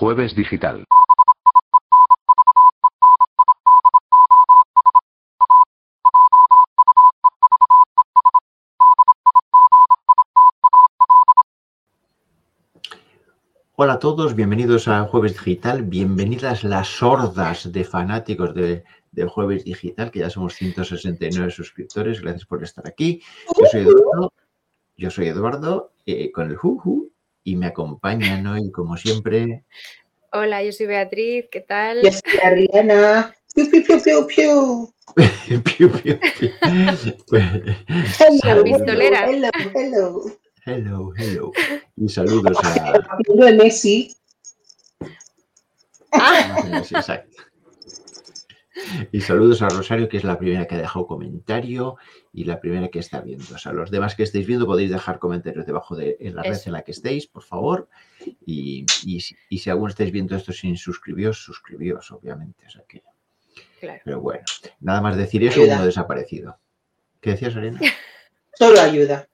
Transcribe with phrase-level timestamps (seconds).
[0.00, 0.82] Jueves Digital.
[13.76, 19.64] Hola a todos, bienvenidos a Jueves Digital, bienvenidas las sordas de fanáticos de, de Jueves
[19.64, 23.20] Digital, que ya somos 169 suscriptores, gracias por estar aquí.
[23.54, 24.32] Yo soy Eduardo,
[24.96, 27.09] yo soy Eduardo eh, con el Juju
[27.44, 29.64] y me acompañan hoy, como siempre.
[30.32, 32.02] Hola, yo soy Beatriz, ¿qué tal?
[32.02, 33.34] Yo soy Ariana.
[33.54, 34.94] Piu, piu, piu, piu, piu.
[35.46, 36.18] Piu, piu, piu.
[37.32, 39.28] Hello, La pistolera.
[39.28, 40.22] Hello, hello.
[40.66, 41.52] hello, hello.
[41.96, 43.52] Y saludos a...
[43.52, 44.14] Messi,
[46.12, 47.42] Ah, Exacto.
[49.10, 51.96] Y saludos a Rosario, que es la primera que ha dejado comentario
[52.32, 53.54] y la primera que está viendo.
[53.54, 56.58] O sea, los demás que estáis viendo podéis dejar comentarios debajo de en la red
[56.66, 57.88] en la que estéis, por favor.
[58.46, 62.64] Y, y si- y si aún estáis viendo esto sin suscribiros, suscribíos, obviamente.
[62.66, 63.02] O sea que,
[63.80, 64.00] claro.
[64.04, 64.44] pero bueno,
[64.80, 65.76] nada más decir eso, Ayuda.
[65.76, 66.58] uno desaparecido.
[67.20, 67.80] ¿Qué decías, Arena?
[68.54, 69.26] solo ayuda.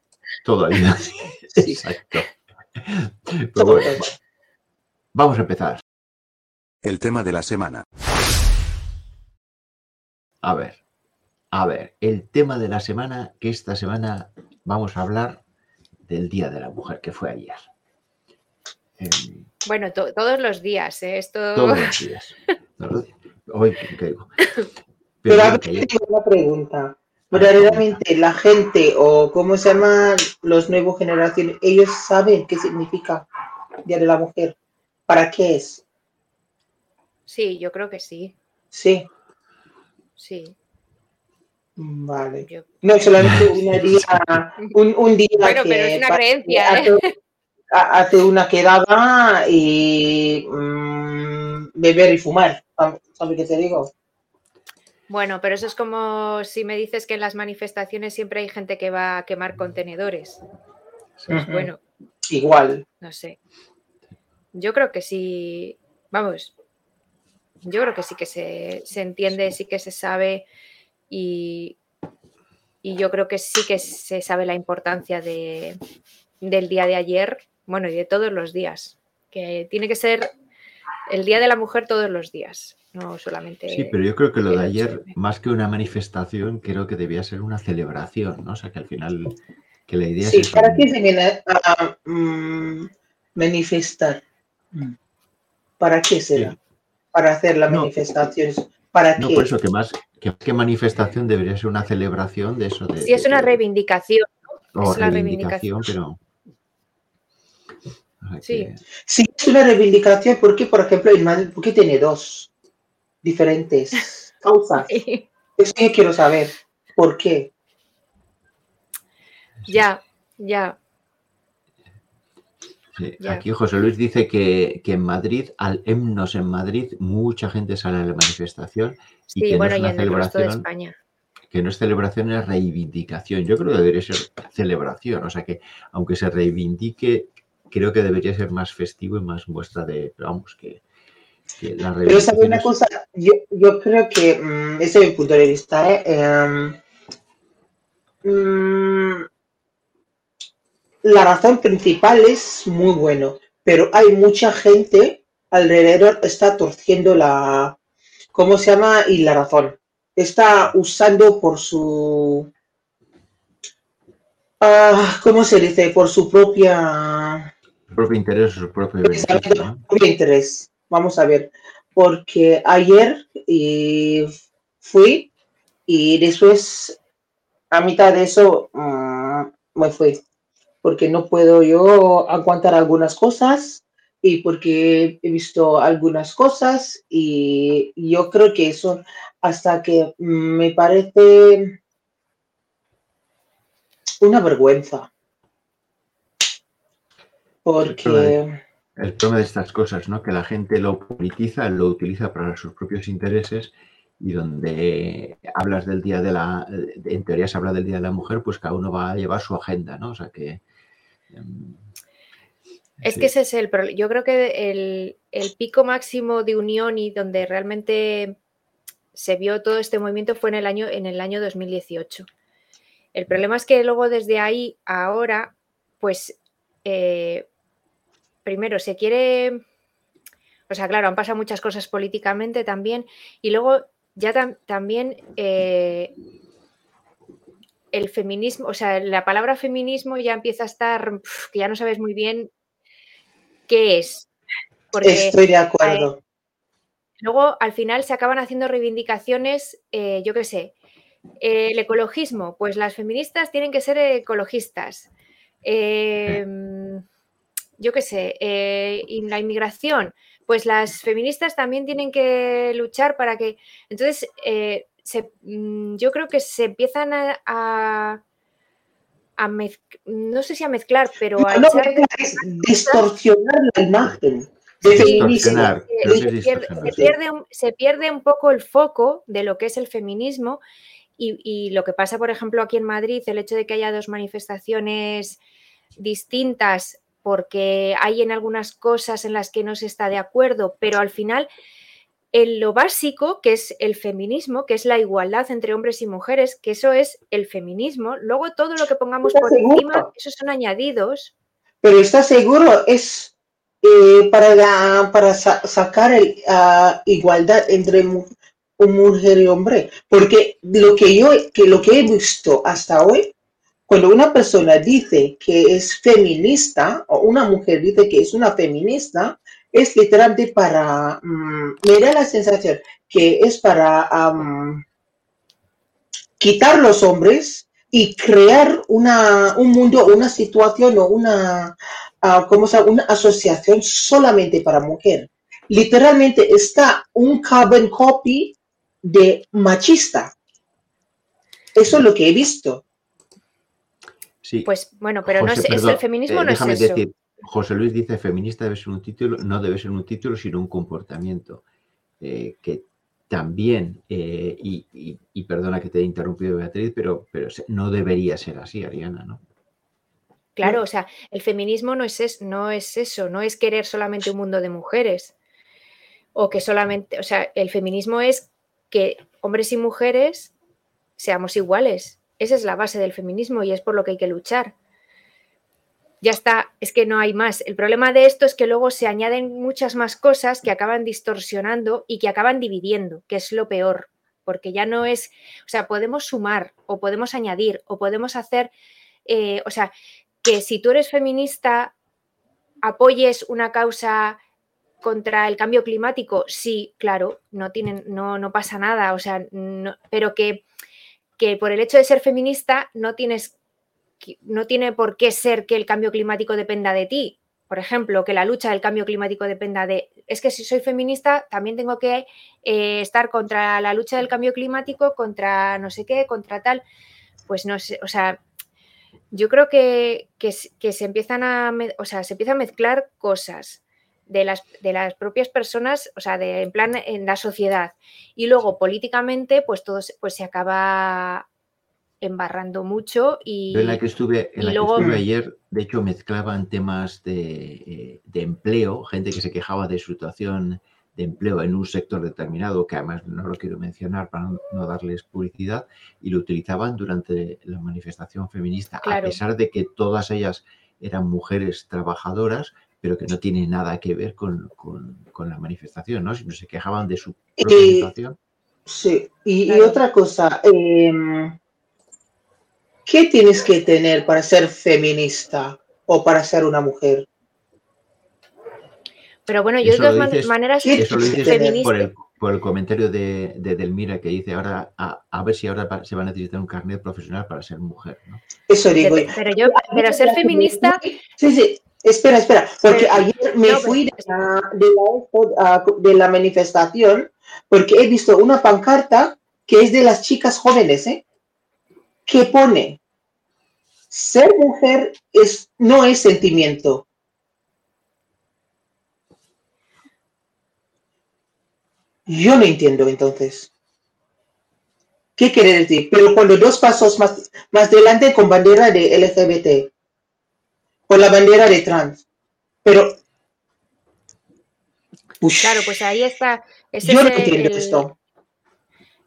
[0.45, 0.83] Todo ahí.
[1.55, 1.73] Sí.
[1.73, 2.19] Exacto.
[3.25, 4.09] Pero Todo, bueno, todo.
[5.15, 5.81] vamos a empezar.
[6.83, 7.83] El tema de la semana.
[10.41, 10.77] A ver,
[11.51, 14.31] a ver, el tema de la semana, que esta semana
[14.65, 15.43] vamos a hablar
[16.01, 17.57] del Día de la Mujer, que fue ayer.
[18.99, 21.19] Em, Bueno, to- todos los días, ¿eh?
[21.19, 21.55] Esto...
[21.55, 22.35] todos los días.
[22.79, 23.19] Todos los días.
[23.53, 24.29] Hoy caigo.
[24.37, 24.69] Pero
[25.23, 26.97] Pero a ver, tengo una pregunta.
[27.29, 33.27] Verdaderamente, la gente o cómo se llaman los nuevos generaciones, ellos saben qué significa
[33.85, 34.57] Día de la Mujer.
[35.07, 35.85] ¿Para qué es?
[37.25, 38.37] Sí, yo creo que sí,
[38.69, 39.07] Sí,
[40.17, 40.57] sí.
[41.77, 42.47] vale.
[42.49, 46.81] Yo- No solamente un día, un, un día Bueno, que pero es una creencia, ¿eh?
[46.81, 47.19] hace,
[47.73, 52.65] ha- hace una quedada y mm, beber y fumar.
[53.13, 53.93] ¿Sabes qué te digo?
[55.09, 58.77] Bueno, pero eso es como si me dices que en las manifestaciones siempre hay gente
[58.77, 60.41] que va a quemar contenedores.
[61.27, 61.79] Pues bueno,
[62.31, 62.87] Igual.
[63.01, 63.39] no sé.
[64.53, 65.79] Yo creo que sí,
[66.11, 66.56] vamos,
[67.63, 70.47] yo creo que sí que se, se entiende, sí que se sabe
[71.09, 71.77] y,
[72.83, 75.77] y yo creo que sí que se sabe la importancia de,
[76.41, 78.99] del día de ayer, bueno, y de todos los días,
[79.31, 80.31] que tiene que ser
[81.11, 83.69] el Día de la Mujer todos los días, no solamente...
[83.69, 85.13] Sí, pero yo creo que lo de ayer, 8M.
[85.17, 88.53] más que una manifestación, creo que debía ser una celebración, ¿no?
[88.53, 89.35] O sea, que al final,
[89.87, 92.87] que la idea Sí, es ¿para qué se viene a mm,
[93.35, 94.23] manifestar?
[95.79, 96.53] ¿Para qué será?
[96.53, 96.59] Sí.
[97.17, 97.81] Para hacer las No.
[97.81, 98.61] manifestaciones.
[98.93, 99.35] ¿Para No, qué?
[99.37, 99.91] por eso que más
[100.21, 102.87] que, más que manifestación debería ser una celebración de eso.
[102.87, 104.21] De, Sí, es una reivindicación.
[104.75, 106.19] o es la reivindicación, pero.
[108.23, 108.57] o sea Sí.
[108.67, 108.75] que-
[109.07, 112.53] Sí, es una reivindicación porque, por ejemplo, en Madrid, ¿por qué tiene dos
[113.23, 113.93] diferentes
[114.43, 114.85] causas?
[114.91, 116.51] Eso yo quiero saber.
[116.95, 117.55] ¿Por qué?
[119.67, 120.03] ya,
[120.37, 120.79] ya.
[122.97, 123.17] Sí.
[123.29, 127.99] Aquí José Luis dice que, que en Madrid, al himnos en Madrid, mucha gente sale
[127.99, 128.97] a la manifestación
[129.35, 130.97] y Sí, que bueno, no es y una en el resto de celebración, España.
[131.51, 133.45] que no es celebración, es reivindicación.
[133.45, 134.17] Yo creo que debería ser
[134.53, 135.61] celebración, o sea que
[135.93, 137.29] aunque se reivindique,
[137.71, 140.83] creo que debería ser más festivo y más muestra de, pero vamos, que,
[141.61, 145.17] que la Pero sabe reivindicación una cosa, yo, yo creo que, mm, ese es mi
[145.17, 146.03] punto de vista, ¿eh?
[146.07, 146.83] Em,
[148.25, 149.27] mm,
[151.07, 157.79] la razón principal es muy bueno, pero hay mucha gente alrededor está torciendo la,
[158.33, 159.05] ¿cómo se llama?
[159.07, 159.79] Y la razón.
[160.17, 162.53] Está usando por su,
[164.61, 165.91] ah, ¿cómo se dice?
[165.91, 167.55] Por su propia
[167.89, 169.79] su propio interés, su propio beneficio, Exacto, ¿no?
[169.89, 170.73] propio interés.
[170.89, 171.53] Vamos a ver,
[171.95, 173.25] porque ayer
[174.81, 175.33] fui
[175.87, 177.01] y después
[177.71, 179.43] a mitad de eso mm,
[179.75, 180.21] me fui,
[180.87, 183.85] porque no puedo yo aguantar algunas cosas
[184.23, 189.03] y porque he visto algunas cosas y yo creo que eso
[189.41, 191.83] hasta que me parece
[194.21, 195.13] una vergüenza.
[197.65, 198.63] Porque...
[198.95, 200.23] El problema de estas cosas, ¿no?
[200.23, 203.73] Que la gente lo politiza, lo utiliza para sus propios intereses
[204.21, 206.65] y donde hablas del día de la,
[207.05, 209.41] en teoría se habla del día de la mujer, pues cada uno va a llevar
[209.41, 210.11] su agenda, ¿no?
[210.11, 210.61] O sea que.
[213.03, 213.21] Es sí.
[213.21, 213.97] que ese es el problema.
[213.97, 218.37] Yo creo que el, el pico máximo de unión y donde realmente
[219.13, 222.27] se vio todo este movimiento fue en el año, en el año 2018.
[223.15, 225.55] El problema es que luego desde ahí a ahora,
[226.01, 226.39] pues
[226.85, 227.49] eh,
[228.45, 229.61] primero se quiere
[230.69, 233.07] O sea, claro, han pasado muchas cosas políticamente también.
[233.41, 236.15] Y luego ya también eh,
[237.97, 241.21] el feminismo, o sea, la palabra feminismo ya empieza a estar,
[241.53, 242.51] que ya no sabes muy bien
[243.67, 244.29] qué es.
[245.03, 246.23] Estoy de acuerdo.
[247.21, 250.75] luego, al final, se acaban haciendo reivindicaciones, eh, yo qué sé,
[251.41, 255.11] el ecologismo, pues las feministas tienen que ser ecologistas.
[255.63, 257.03] Em,
[257.79, 260.15] yo qué sé, eh, la inmigración,
[260.47, 263.57] pues las feministas también tienen que luchar para que...
[263.91, 264.29] Entonces,
[265.15, 268.23] eh, mm, yo creo que se empiezan a,
[270.05, 271.57] no sé si a mezclar, pero a
[272.67, 274.49] distorsionar la imagen.
[277.51, 280.61] se, pierde, un poco el foco de lo que es el feminismo
[281.17, 283.93] y, y, lo que pasa, por ejemplo, aquí en Madrid, el hecho de que haya
[283.93, 285.41] dos manifestaciones
[285.97, 291.01] distintas porque hay en algunas cosas en las que no se está de acuerdo, pero
[291.01, 291.49] al final
[292.33, 296.59] en lo básico, que es el feminismo, que es la igualdad entre hombres y mujeres,
[296.61, 301.37] que eso es el feminismo, luego todo lo que pongamos por encima, esos son añadidos.
[301.81, 303.37] Pero está seguro, es
[303.83, 306.37] eh, para, para sacar el,
[307.07, 308.05] igualdad entre
[308.79, 313.33] mujer y hombre, porque lo que yo que lo que he visto hasta hoy
[313.87, 319.39] cuando una persona dice que es feminista o una mujer dice que es una feminista,
[319.77, 322.79] es literalmente para, mm, me da la sensación
[323.09, 324.09] que es para
[326.39, 331.77] quitar los hombres y crear una, un mundo, una situación o una,
[332.23, 335.31] uh, ¿cómo se una asociación solamente para mujer.
[335.69, 338.57] Literalmente está un carbon copy
[339.03, 340.33] de machista.
[341.75, 342.85] Eso es lo que he visto.
[344.65, 346.95] Pues bueno, pero no es, el feminismo, no es eso.
[346.95, 350.59] Decir, José Luis dice feminista debe ser un título, no debe ser un título, sino
[350.59, 351.65] un comportamiento.
[352.21, 352.85] Eh, que
[353.29, 358.85] también, eh, y, perdona que te he interrumpido, Beatriz, pero, pero no debería ser así,
[358.85, 359.41] Ariana, ¿no?
[360.55, 364.39] Claro, o sea, el feminismo no es, no es eso, no es querer solamente un
[364.39, 365.37] mundo de mujeres.
[366.33, 368.51] O que solamente, o sea, el feminismo es
[368.89, 370.55] que hombres y mujeres
[371.17, 374.27] seamos iguales esa es la base del feminismo y es por lo que hay que
[374.27, 374.75] luchar.
[376.21, 377.63] Ya está, es que no hay más.
[377.67, 382.05] El problema de esto es que luego se añaden muchas más cosas que acaban distorsionando
[382.09, 384.09] y que acaban dividiendo, que es lo peor,
[384.45, 385.31] porque ya no es,
[385.61, 388.71] o sea, podemos sumar o podemos añadir o podemos hacer,
[389.27, 389.93] eh, o sea,
[390.43, 391.95] que si tú eres feminista,
[392.81, 394.39] apoyes una causa
[395.03, 399.45] contra el cambio climático, sí, claro, no tienen, no, no pasa nada, o sea,
[400.11, 400.65] pero que
[401.37, 403.59] que por el hecho de ser feminista no tienes
[404.43, 407.41] no tiene por qué ser que el cambio climático dependa de ti.
[407.69, 410.11] Por ejemplo, que la lucha del cambio climático dependa de...
[410.27, 412.27] Es que si soy feminista, también tengo que
[412.63, 416.83] eh, estar contra la lucha del cambio climático, contra no sé qué, contra tal.
[417.47, 418.41] Pues no sé, o sea,
[419.31, 421.73] yo creo que, que, se empiezan a...
[421.99, 423.83] O sea, se a mezclar cosas
[424.27, 427.95] de las, de las propias personas, o sea, de, en plan en la sociedad.
[428.37, 431.49] Y luego políticamente, pues todo pues se acaba
[432.21, 433.79] embarrando mucho y...
[433.79, 438.41] en la que estuve, en la que estuve ayer, de hecho, mezclaban temas eh, de,
[438.41, 440.81] empleo, gente que se quejaba de su situación
[441.17, 445.23] de empleo en un sector determinado, que además no lo quiero mencionar para no, darles
[445.23, 445.87] publicidad,
[446.21, 450.65] y lo utilizaban durante la manifestación feminista, a pesar de que todas ellas
[451.01, 454.71] eran mujeres trabajadoras, pero que no tiene nada que ver con,
[455.39, 456.35] la manifestación, ¿no?
[456.35, 458.39] Si no se quejaban de su propia situación.
[458.85, 461.59] Sí, y, otra cosa, em,
[463.07, 467.27] ¿qué tienes que tener para ser feminista o para ser una mujer?
[469.47, 470.85] Pero bueno, yo de todas maneras...
[470.85, 475.55] Eso lo dices por el, por el comentario de, Delmira que dice ahora a, ver
[475.55, 478.41] si ahora se va a necesitar un carnet profesional para ser mujer, ¿no?
[478.69, 479.17] Eso digo.
[479.35, 481.01] Pero yo, pero ser feminista...
[481.37, 484.63] Sí, sí, Espera, espera, porque ayer me fui de la,
[485.99, 487.33] de la, manifestación
[487.69, 489.37] porque he visto una pancarta
[489.67, 491.26] que es de las chicas jóvenes, ¿eh?
[492.27, 493.01] Que pone,
[494.09, 497.07] ser mujer es, no es sentimiento.
[502.27, 503.73] Yo no entiendo entonces.
[505.37, 506.09] ¿Qué quiere decir?
[506.11, 509.97] Pero cuando dos pasos más, más adelante con bandera de LGBT
[511.07, 512.27] con la bandera de trans.
[512.83, 513.17] Pero.
[515.61, 516.65] claro, pues ahí está.
[516.93, 518.19] yo no entiendo esto.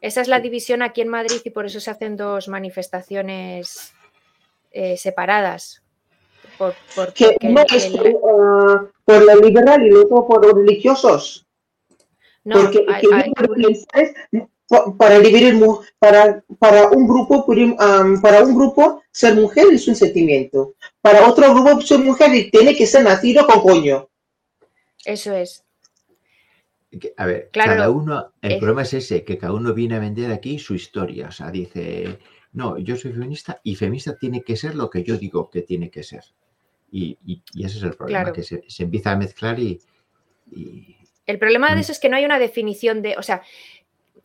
[0.00, 3.92] Esa es la división aquí en Madrid y por eso se hacen dos manifestaciones
[4.70, 5.82] eh, separadas.
[6.56, 8.16] Por, por- Que uno es el-
[9.04, 11.46] por lo liberal y el otro por los religiosos.
[12.44, 14.12] no, porque hay- hay-
[14.68, 15.58] pa- para dividir
[15.98, 17.44] para para un grupo
[18.22, 22.74] para un grupo ser mujer es un sentimiento para otro grupo ser mujer y tiene
[22.76, 24.08] que ser nacido con coño
[25.04, 25.64] eso es.
[26.98, 29.94] Que, A ver, Claro, cada uno, el es- problema es ese, que cada uno viene
[29.96, 31.28] a vender aquí su historia.
[31.28, 32.18] O sea, dice,
[32.52, 35.88] no, yo soy feminista y feminista tiene que ser lo que yo digo que tiene
[35.90, 36.24] que ser.
[36.90, 38.34] Y, y- y ese es el problema, Claro.
[38.34, 39.80] que se, se empieza a mezclar y,
[40.50, 41.74] y- El problema Mm.
[41.76, 43.42] de eso es que no hay una definición de, o sea,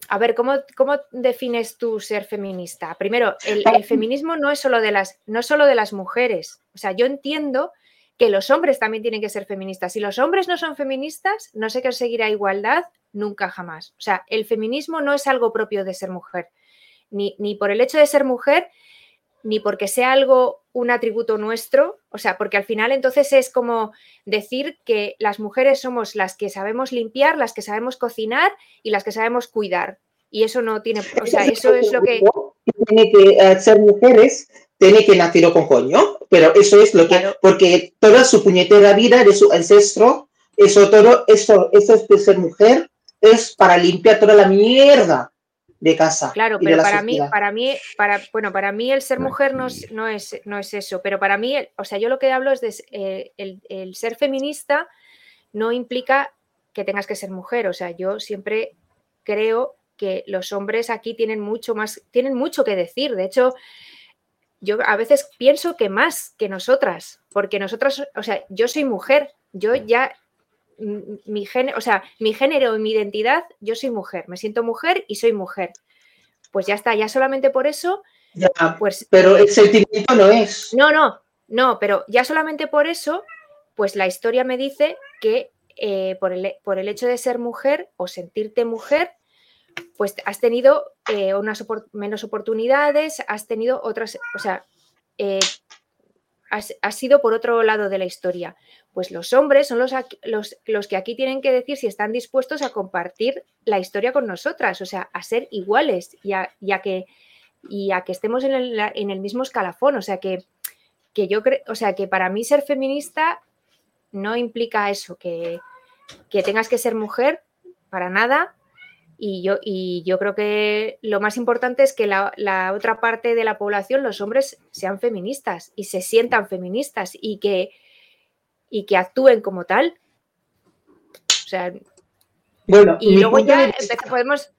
[0.09, 2.95] a ver, ¿cómo, cómo defines tú ser feminista?
[2.97, 6.61] Primero, el, el feminismo no es solo de las, no es solo de las mujeres.
[6.73, 7.71] O sea, yo entiendo
[8.17, 9.93] que los hombres también tienen que ser feministas.
[9.93, 13.91] Si los hombres no son feministas, no se conseguirá igualdad nunca jamás.
[13.91, 16.49] O sea, el feminismo no es algo propio de ser mujer.
[17.09, 18.69] Ni, ni por el hecho de ser mujer,
[19.43, 21.99] ni porque sea algo, un atributo nuestro.
[22.09, 23.91] O sea, porque al final entonces es como
[24.25, 29.03] decir que las mujeres somos las que sabemos limpiar, las que sabemos cocinar y las
[29.03, 29.99] que sabemos cuidar.
[30.31, 32.21] Y eso no tiene, o sea, eso es lo que...
[32.87, 37.17] tiene que eh, ser mujeres tiene que nacer con coño pero eso es lo que
[37.19, 37.37] Claro.
[37.41, 40.27] porque toda su puñetera vida de su ancestro
[40.57, 42.89] eso todo eso eso es de ser mujer
[43.21, 45.31] es para limpiar toda la mierda
[45.79, 49.53] de casa Claro, pero para mí, para mí, para, bueno, para mí el ser mujer
[49.53, 52.17] no es, no es, no es eso, pero para mí, el- o sea, yo lo
[52.19, 54.87] que hablo es de eh, el, el ser feminista
[55.53, 56.33] no implica
[56.73, 58.75] que tengas que ser mujer, o sea, yo siempre
[59.23, 63.53] creo que los hombres aquí tienen mucho más, tienen mucho que decir, de hecho,
[64.59, 69.33] yo a veces pienso que más que nosotras, porque nosotras, o sea, yo soy mujer,
[69.51, 70.13] yo ya
[70.77, 75.05] mi género, o sea, mi género y mi identidad, yo soy mujer, me siento mujer
[75.07, 75.71] y soy mujer.
[76.51, 79.07] Pues ya está, ya solamente por eso, Ya, pues...
[79.09, 83.23] pero el sentimiento no es no, no, no, pero ya solamente por eso,
[83.75, 87.89] pues la historia me dice que eh, por, el, por el hecho de ser mujer
[87.97, 89.11] o sentirte mujer,
[89.97, 94.65] pues has tenido eh, unas menos oportunidades, has tenido otras, o sea,
[95.17, 95.39] eh,
[96.49, 98.55] has, sido por otro lado de la historia.
[98.93, 102.61] Pues los hombres son los, los, los que aquí tienen que decir si están dispuestos
[102.61, 106.49] a compartir la historia con nosotras, o sea, a ser iguales y a,
[106.81, 107.05] que,
[107.69, 109.97] que estemos en el, en el mismo escalafón.
[109.97, 110.45] O sea, que,
[111.13, 113.41] que yo creo, o sea, que para mí ser feminista
[114.11, 115.59] no implica eso, que,
[116.29, 117.43] que tengas que ser mujer
[117.89, 118.55] para nada.
[119.17, 123.33] Y yo, y yo creo que lo más importante es que la, la otra parte
[123.33, 127.69] de la población, los hombres, sean feministas y se sientan feministas y que,
[128.69, 129.97] y que actúen como tal.
[131.45, 131.73] O sea,
[132.67, 134.51] bueno y luego ya vista- podemos.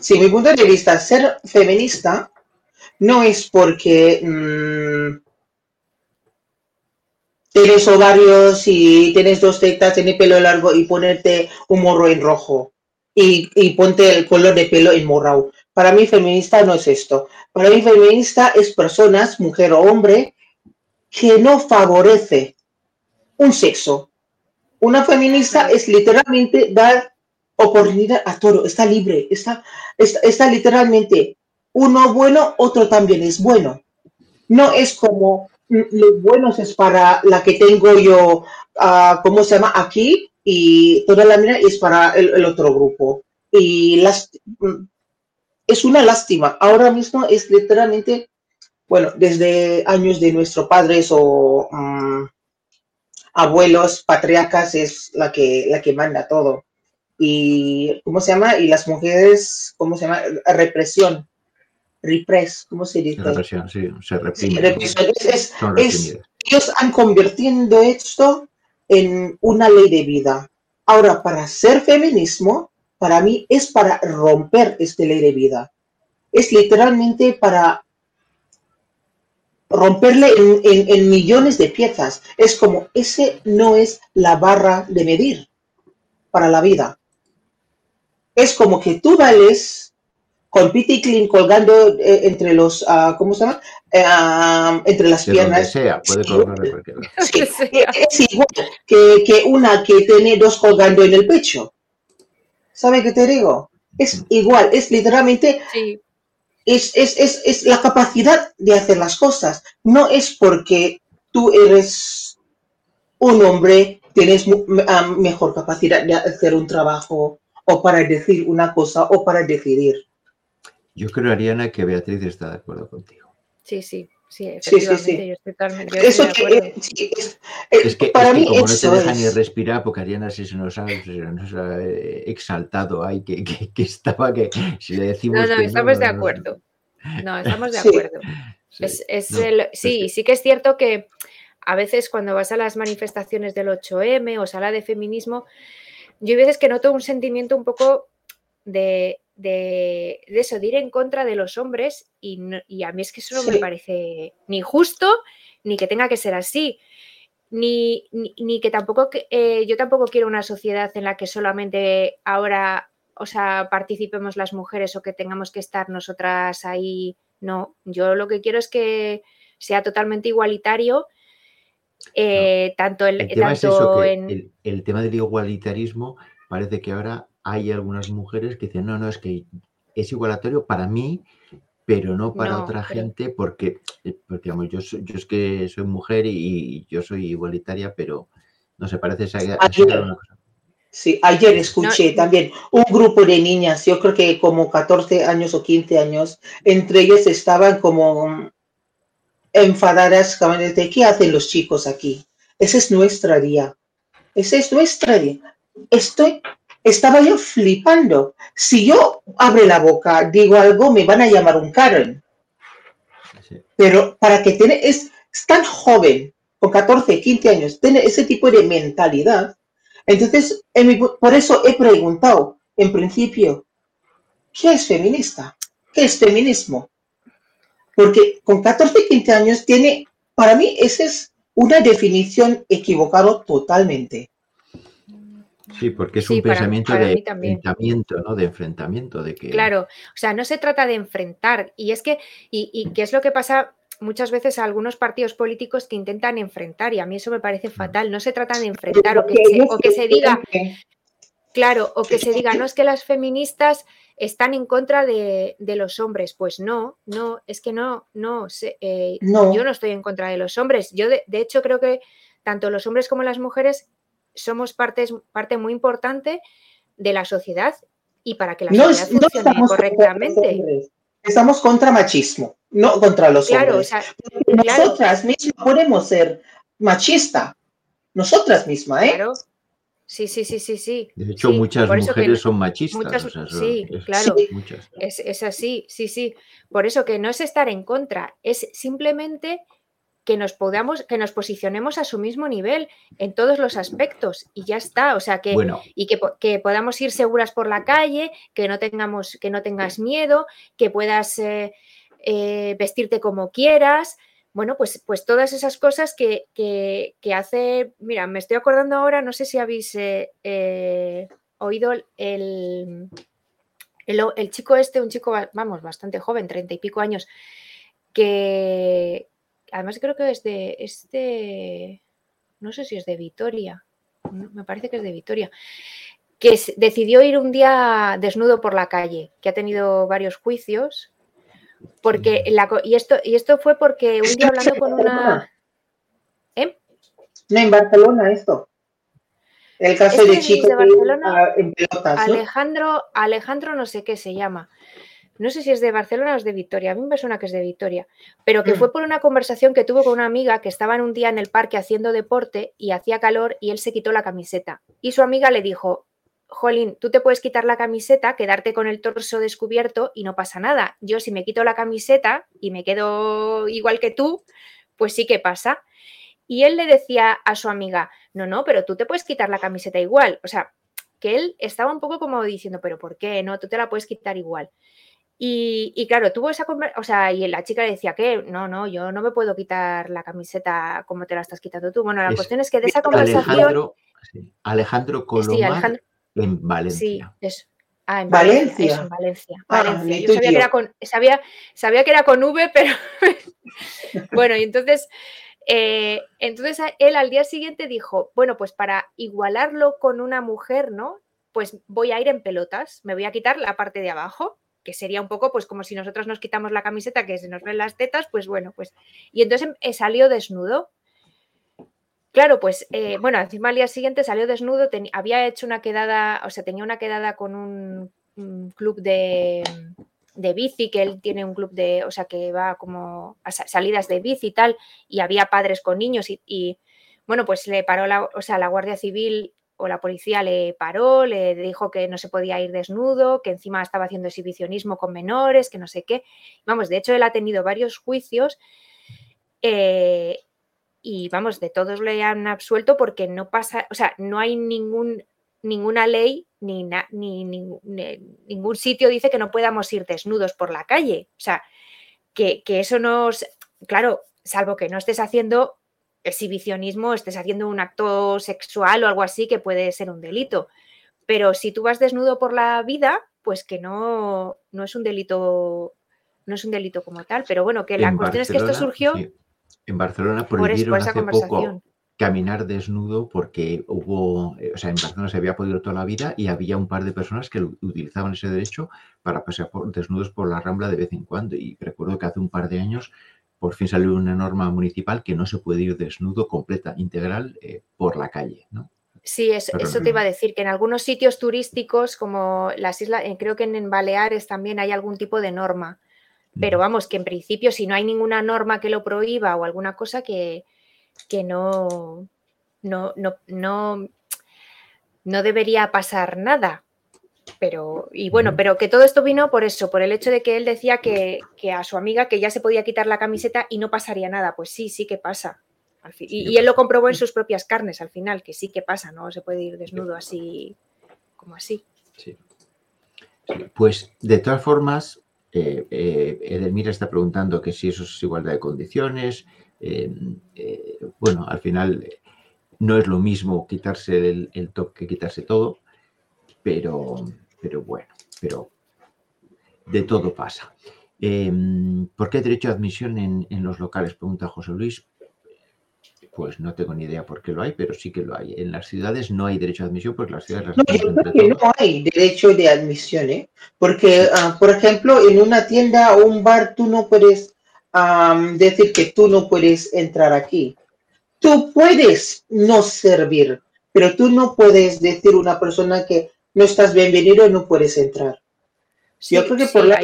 [0.00, 2.32] Sí, mi punto de vista, ser feminista
[2.98, 5.23] no es porque mm,
[7.54, 12.72] tienes ovarios y tienes dos tetas, tienes pelo largo y ponerte un morro en rojo
[13.14, 15.52] y, y ponte el color de pelo en morado.
[15.72, 17.28] Para mí feminista no es esto.
[17.52, 20.34] Para mí feminista es personas, mujer o hombre,
[21.08, 22.56] que no favorece
[23.36, 24.10] un sexo.
[24.80, 27.14] Una feminista es literalmente dar
[27.54, 29.62] oportunidad a todo, está libre, está,
[29.96, 31.36] está, está literalmente
[31.72, 33.80] uno bueno, otro también es bueno.
[34.48, 38.44] No es como los buenos es para la que tengo yo,
[38.78, 39.72] ah, ¿cómo se llama?
[39.74, 43.22] Aquí y toda la mía es para el, el otro grupo.
[43.50, 44.84] Y las, mm,
[45.66, 46.56] es una lástima.
[46.60, 48.28] Ahora mismo es literalmente,
[48.88, 52.24] bueno, desde años de nuestros padres o mm,
[53.34, 56.64] abuelos, patriarcas, es la que, la que manda todo
[57.18, 58.58] y ¿cómo se llama?
[58.58, 60.22] Y las mujeres, ¿cómo se llama?
[60.46, 61.28] Represión.
[62.06, 63.22] Repress, ¿cómo se dice?
[63.22, 64.60] represión, sí, se Sí, reprime.
[64.60, 65.78] represión.
[65.78, 68.48] Es- ellos han convirtiendo esto
[68.88, 70.50] en una ley de vida.
[70.86, 75.72] Ahora, para ser feminismo, para mí es para romper esta ley de vida.
[76.30, 77.82] Es literalmente para
[79.70, 82.22] romperle en, en- en millones de piezas.
[82.36, 85.48] Es como, ese no es la barra de medir
[86.30, 86.98] para la vida.
[88.34, 89.83] Es como que tú vales
[90.54, 93.60] con Pity Clean colgando eh, entre los, ah, ¿cómo se llama?
[93.90, 94.04] Eh,
[94.86, 95.72] entre las De donde piernas.
[95.72, 97.08] sea, puede Sí, colgar de cualquier lado.
[97.18, 97.90] Sí, que sea.
[98.08, 98.46] es igual
[98.86, 101.74] que, que una que tiene dos colgando en el pecho.
[102.72, 103.68] ¿Sabe qué te digo?
[103.98, 106.00] Es igual, es literalmente, Sí,
[106.64, 109.64] es, es, es, es la capacidad de hacer las cosas.
[109.82, 111.00] No es porque
[111.32, 112.38] tú eres
[113.18, 114.44] un hombre, tienes
[114.86, 119.96] ah, mejor capacidad de hacer un trabajo o para decir una cosa o para decidir.
[120.94, 123.32] Yo creo, Ariana, que Beatriz está de acuerdo contigo.
[123.62, 124.08] sí, sí.
[124.26, 125.26] Sí, Sí, sí, efectivamente, sí.
[125.28, 126.82] yo estoy totalmente yo Eso estoy de que, acuerdo.
[126.82, 129.24] sí, es, eh, Es que, para es que mí como no te eso deja ni
[129.24, 129.34] es.
[129.34, 133.70] respirar, porque Ariana sí se nos ha, se nos ha, eh, exaltado ahí, que, que-
[133.72, 136.60] que estaba que si le decimos No, no, que no, estamos de no- no- acuerdo.
[137.22, 138.20] No, estamos de acuerdo.
[138.70, 141.06] sí, Es, es no, el- es sí, que- sí que es cierto que
[141.60, 145.44] a veces cuando vas a las manifestaciones del 8M o sala de feminismo,
[146.18, 148.08] yo hay veces que noto un sentimiento un poco
[148.64, 152.92] de, de- de eso, de ir en contra de los hombres y, no- y a
[152.92, 155.08] mí es que eso no me parece ni justo
[155.64, 156.78] ni que tenga que ser así.
[157.50, 162.16] Ni, ni- ni que tampoco, eh, yo tampoco quiero una sociedad en la que solamente
[162.24, 167.16] ahora, o sea, participemos las mujeres o que tengamos que estar nosotras ahí.
[167.40, 169.22] No, yo lo que quiero es que
[169.58, 171.06] sea totalmente igualitario,
[172.14, 174.30] eh, tanto, El tema es eso, tanto en...
[174.30, 176.16] el, el tema del igualitarismo
[176.48, 179.44] parece que ahora hay algunas mujeres que dicen, no, no, es que
[179.94, 181.22] es igualatorio para mí,
[181.84, 185.26] pero no para No, otra pero- gente, porque, eh, porque vamos, yo, soy- yo es
[185.26, 188.28] que soy mujer y, yo soy igualitaria, pero
[188.78, 189.86] no sé, parece esa, esa Ayer.
[190.00, 190.38] una cosa.
[190.90, 195.62] Sí, ayer escuché también un grupo de niñas, yo creo que como 14 años o
[195.62, 198.50] 15 años, entre ellas estaban como mm,
[199.52, 202.24] enfadadas, como de ¿qué hacen los chicos aquí?
[202.58, 203.76] Ese es nuestra día.
[204.36, 205.56] Ese es nuestra día.
[205.90, 206.40] Estoy,
[206.84, 208.34] estaba yo flipando.
[208.54, 212.22] Si yo abro la boca, digo algo, me van a llamar un Karen.
[213.48, 213.56] Sí.
[213.76, 218.50] Pero para que tiene, es, es tan joven, con 14, 15 años, tiene ese tipo
[218.50, 219.56] de mentalidad.
[220.06, 223.64] Entonces, en mi- por eso he preguntado, en principio,
[224.52, 225.56] ¿qué es feminista?
[225.92, 226.90] ¿Qué es feminismo?
[227.96, 234.30] Porque con 14, 15 años tiene, para mí, esa es una definición equivocada totalmente.
[235.78, 238.34] Sí, porque es Sí, un para- pensamiento para de enfrentamiento, ¿no?
[238.34, 239.50] De enfrentamiento, de que...
[239.50, 241.72] Claro, o sea, no se trata de enfrentar.
[241.76, 242.18] Y es que,
[242.50, 246.36] y, y qué es lo que pasa muchas veces a algunos partidos políticos que intentan
[246.38, 248.10] enfrentar, y a mí eso me parece fatal.
[248.10, 250.40] No se trata de enfrentar o que se, o que se diga,
[251.52, 253.84] claro, o que se diga, no es que las feministas
[254.16, 256.34] están en contra de, de los hombres.
[256.34, 259.54] Pues no, no, es que no, no, se- eh, No.
[259.54, 260.90] yo no estoy en contra de los hombres.
[260.92, 262.00] Yo, de, de hecho, creo que
[262.42, 263.88] tanto los hombres como las mujeres
[264.34, 266.40] somos partes, parte muy importante
[266.96, 267.74] de la sociedad
[268.22, 270.90] y para que la No, sociedad no funcione contra correctamente.
[271.22, 273.88] estamos contra machismo, no contra los Claro, o hombres.
[273.88, 274.02] sea,
[274.44, 274.84] Porque claro.
[274.84, 276.42] Nosotras mismas podemos ser
[276.78, 277.56] machista.
[278.14, 279.12] Nosotras mismas, ¿eh?
[279.16, 279.32] claro.
[280.06, 281.08] Sí, sí, sí, sí, sí.
[281.16, 283.02] De hecho, Sí, muchas mujeres no- son machistas.
[283.04, 284.36] muchas- o sea, eso sí, es- claro.
[284.52, 284.90] Muchas.
[285.00, 286.34] Es, es así, sí, sí.
[286.70, 289.60] Por eso que no es estar en contra, es simplemente
[290.24, 294.64] que nos podamos, que nos posicionemos a su mismo nivel en todos los aspectos y
[294.64, 295.16] ya está.
[295.16, 298.78] O sea que, Bueno, y que, que podamos ir seguras por la calle, que no
[298.78, 301.74] tengamos, que no tengas miedo, que puedas eh,
[302.20, 304.16] eh, vestirte como quieras.
[304.54, 307.92] Bueno, pues, pues todas esas cosas que, que- que hace.
[307.98, 313.08] Mira, me estoy acordando ahora, no sé si habéis eh, oído el, el,
[314.36, 317.26] el chico este, un chico, vamos, bastante joven, treinta y pico años,
[318.12, 319.28] que
[319.74, 322.00] además creo que es de, es de-
[322.60, 323.84] no sé si es de Vitoria,
[324.30, 325.50] me parece que es de Vitoria,
[326.38, 331.12] que decidió ir un día desnudo por la calle, que ha tenido varios juicios,
[332.02, 335.50] porque la, y, esto, y esto fue porque un día hablando con una...
[336.54, 336.78] ¿Eh?
[337.50, 338.68] No, en Barcelona esto.
[339.80, 342.34] El caso Este de chico de que Barcelona, iba en pelotas, ¿no?
[342.34, 344.70] Alejandro, Alejandro no sé qué se llama.
[345.38, 346.92] No sé si es de Barcelona o es de Vitoria.
[346.92, 348.06] A mí me suena que es de Vitoria.
[348.44, 348.76] Pero que Mm.
[348.76, 351.48] fue por una conversación que tuvo con una amiga que estaban un día en el
[351.48, 354.82] parque haciendo deporte y hacía calor y él se quitó la camiseta.
[355.00, 356.06] Y su amiga le dijo,
[356.46, 360.60] Jolín, tú te puedes quitar la camiseta, quedarte con el torso descubierto y no pasa
[360.60, 360.96] nada.
[361.00, 364.44] Yo si me quito la camiseta y me quedo igual que tú,
[364.96, 365.82] pues sí que pasa.
[366.46, 369.58] Y él le decía a su amiga, no, no, pero tú te puedes quitar la
[369.58, 370.38] camiseta igual.
[370.44, 370.72] O sea,
[371.18, 373.42] que él estaba un poco como diciendo, pero ¿por qué?
[373.42, 374.70] No, tú te la puedes quitar igual.
[375.36, 378.68] Y, y claro, tuvo esa conversación, o sea, y la chica le decía que no,
[378.68, 382.02] no, yo no me puedo quitar la camiseta como te la estás quitando tú.
[382.04, 383.50] Bueno, la Es cuestión es que de esa conversación...
[383.50, 383.96] Alejandro,
[384.32, 386.02] sí, Alejandro Colomar Sí, Alejandro,
[386.36, 387.36] en sí, Valencia.
[387.40, 387.66] eso.
[388.06, 388.86] Ah, en Valencia, Valencia.
[388.86, 389.56] eso, en Valencia.
[389.68, 390.26] Ah, Valencia.
[390.26, 391.40] Yo sabía que, era con, sabía,
[391.74, 392.94] sabía que era con V, pero
[394.32, 395.08] bueno, y entonces,
[395.66, 401.20] eh, entonces él al día siguiente dijo, bueno, pues para igualarlo con una mujer, ¿no?
[401.52, 404.92] Pues voy a ir en pelotas, me voy a quitar la parte de abajo, que
[404.92, 407.78] sería un poco pues como si nosotros nos quitamos la camiseta que se nos ven
[407.78, 408.94] las tetas, pues bueno, pues...
[409.32, 410.90] Y entonces eh, salió desnudo.
[412.32, 416.50] Claro, pues eh, bueno, encima al día siguiente salió desnudo, había hecho una quedada, o
[416.50, 419.62] sea, tenía una quedada con un, un club de,
[420.34, 424.08] de bici, que él tiene un club de, o sea, que va como a salidas
[424.08, 424.76] de bici y tal,
[425.08, 426.78] y había padres con niños y,
[427.26, 431.26] bueno, pues le paró la, o sea, la Guardia Civil o la policía le paró,
[431.26, 435.70] le dijo que no se podía ir desnudo, que encima estaba haciendo exhibicionismo con menores,
[435.70, 436.22] que no sé qué.
[436.66, 438.58] Vamos, de hecho, él ha tenido varios juicios
[439.62, 440.38] eh,
[441.02, 445.24] y vamos, de todos le han absuelto porque no pasa, o sea, no hay ningún,
[445.62, 447.44] ninguna ley ni, ni,
[447.84, 451.28] ningún sitio dice que no podamos ir desnudos por la calle.
[451.32, 451.62] O sea,
[452.32, 453.44] que, que eso nos,
[453.86, 455.78] claro, salvo que no estés haciendo
[456.24, 460.68] exhibicionismo, estés haciendo un acto sexual o algo así que puede ser un delito.
[461.26, 465.94] Pero si tú vas desnudo por la vida, pues que no, no es un delito,
[466.46, 467.44] no es un delito como tal.
[467.46, 469.12] Pero bueno, que la cuestión es que esto surgió.
[469.86, 471.82] En Barcelona prohibieron hace poco
[472.16, 476.34] caminar desnudo porque hubo, eh, o sea, en Barcelona se había podido toda la vida
[476.36, 478.88] y había un par de personas que utilizaban ese derecho
[479.22, 481.56] para pasar por, desnudos por la Rambla de vez en cuando.
[481.56, 483.12] Y recuerdo que hace un par de años
[483.64, 487.80] por fin salió una norma municipal que no se puede ir desnudo completa, integral, eh,
[487.96, 488.90] por la calle, ¿no?
[489.22, 489.72] Sí, eso,
[490.02, 493.64] te iba a decir, que en algunos sitios turísticos, como las islas, eh, creo que
[493.64, 495.98] en, Baleares también hay algún tipo de norma.
[496.60, 499.96] Pero vamos, que en principio, si no hay ninguna norma que lo prohíba o alguna
[499.96, 500.66] cosa que,
[501.26, 502.28] que no,
[502.82, 504.08] no, no, no,
[505.24, 506.83] no debería pasar nada.
[507.58, 510.56] Pero, y bueno, pero que todo esto vino por eso, por el hecho de que
[510.56, 511.40] él decía que,
[511.72, 514.54] a su amiga que ya se podía quitar la camiseta y no pasaría nada.
[514.56, 515.62] Pues sí, sí que pasa.
[516.18, 519.30] Y, él lo comprobó en sus propias carnes al final, que sí que pasa, no
[519.30, 520.76] se puede ir desnudo así
[521.36, 521.84] como así.
[522.16, 522.36] Sí.
[523.74, 525.20] Pues de todas formas,
[525.52, 529.46] eh, eh, Edelmira está preguntando que si eso es igualdad de condiciones.
[529.80, 530.10] Eh,
[531.18, 532.06] bueno, al final
[532.78, 535.83] no es lo mismo quitarse el, el top que quitarse todo
[536.64, 537.16] pero,
[537.60, 538.08] pero bueno,
[538.40, 538.70] pero
[539.86, 540.74] de todo pasa.
[541.20, 544.14] Em, ¿Por qué derecho de admisión en, los locales?
[544.14, 545.06] Pregunta José Luis.
[546.34, 548.54] Pues no tengo ni idea por qué lo hay, pero sí que lo hay.
[548.56, 550.76] En las ciudades no hay derecho de admisión porque las ciudades...
[550.76, 553.48] no, yo creo que no hay derecho de admisión, ¿eh?
[553.78, 557.54] Porque, ah, por ejemplo, en una tienda o un bar tú no puedes
[558.56, 560.74] decir que tú no puedes entrar aquí.
[561.38, 563.60] Tú puedes no servir,
[563.92, 568.40] pero tú no puedes decir una persona que no estás bienvenido, no puedes entrar.
[569.20, 570.00] yo creo que por la...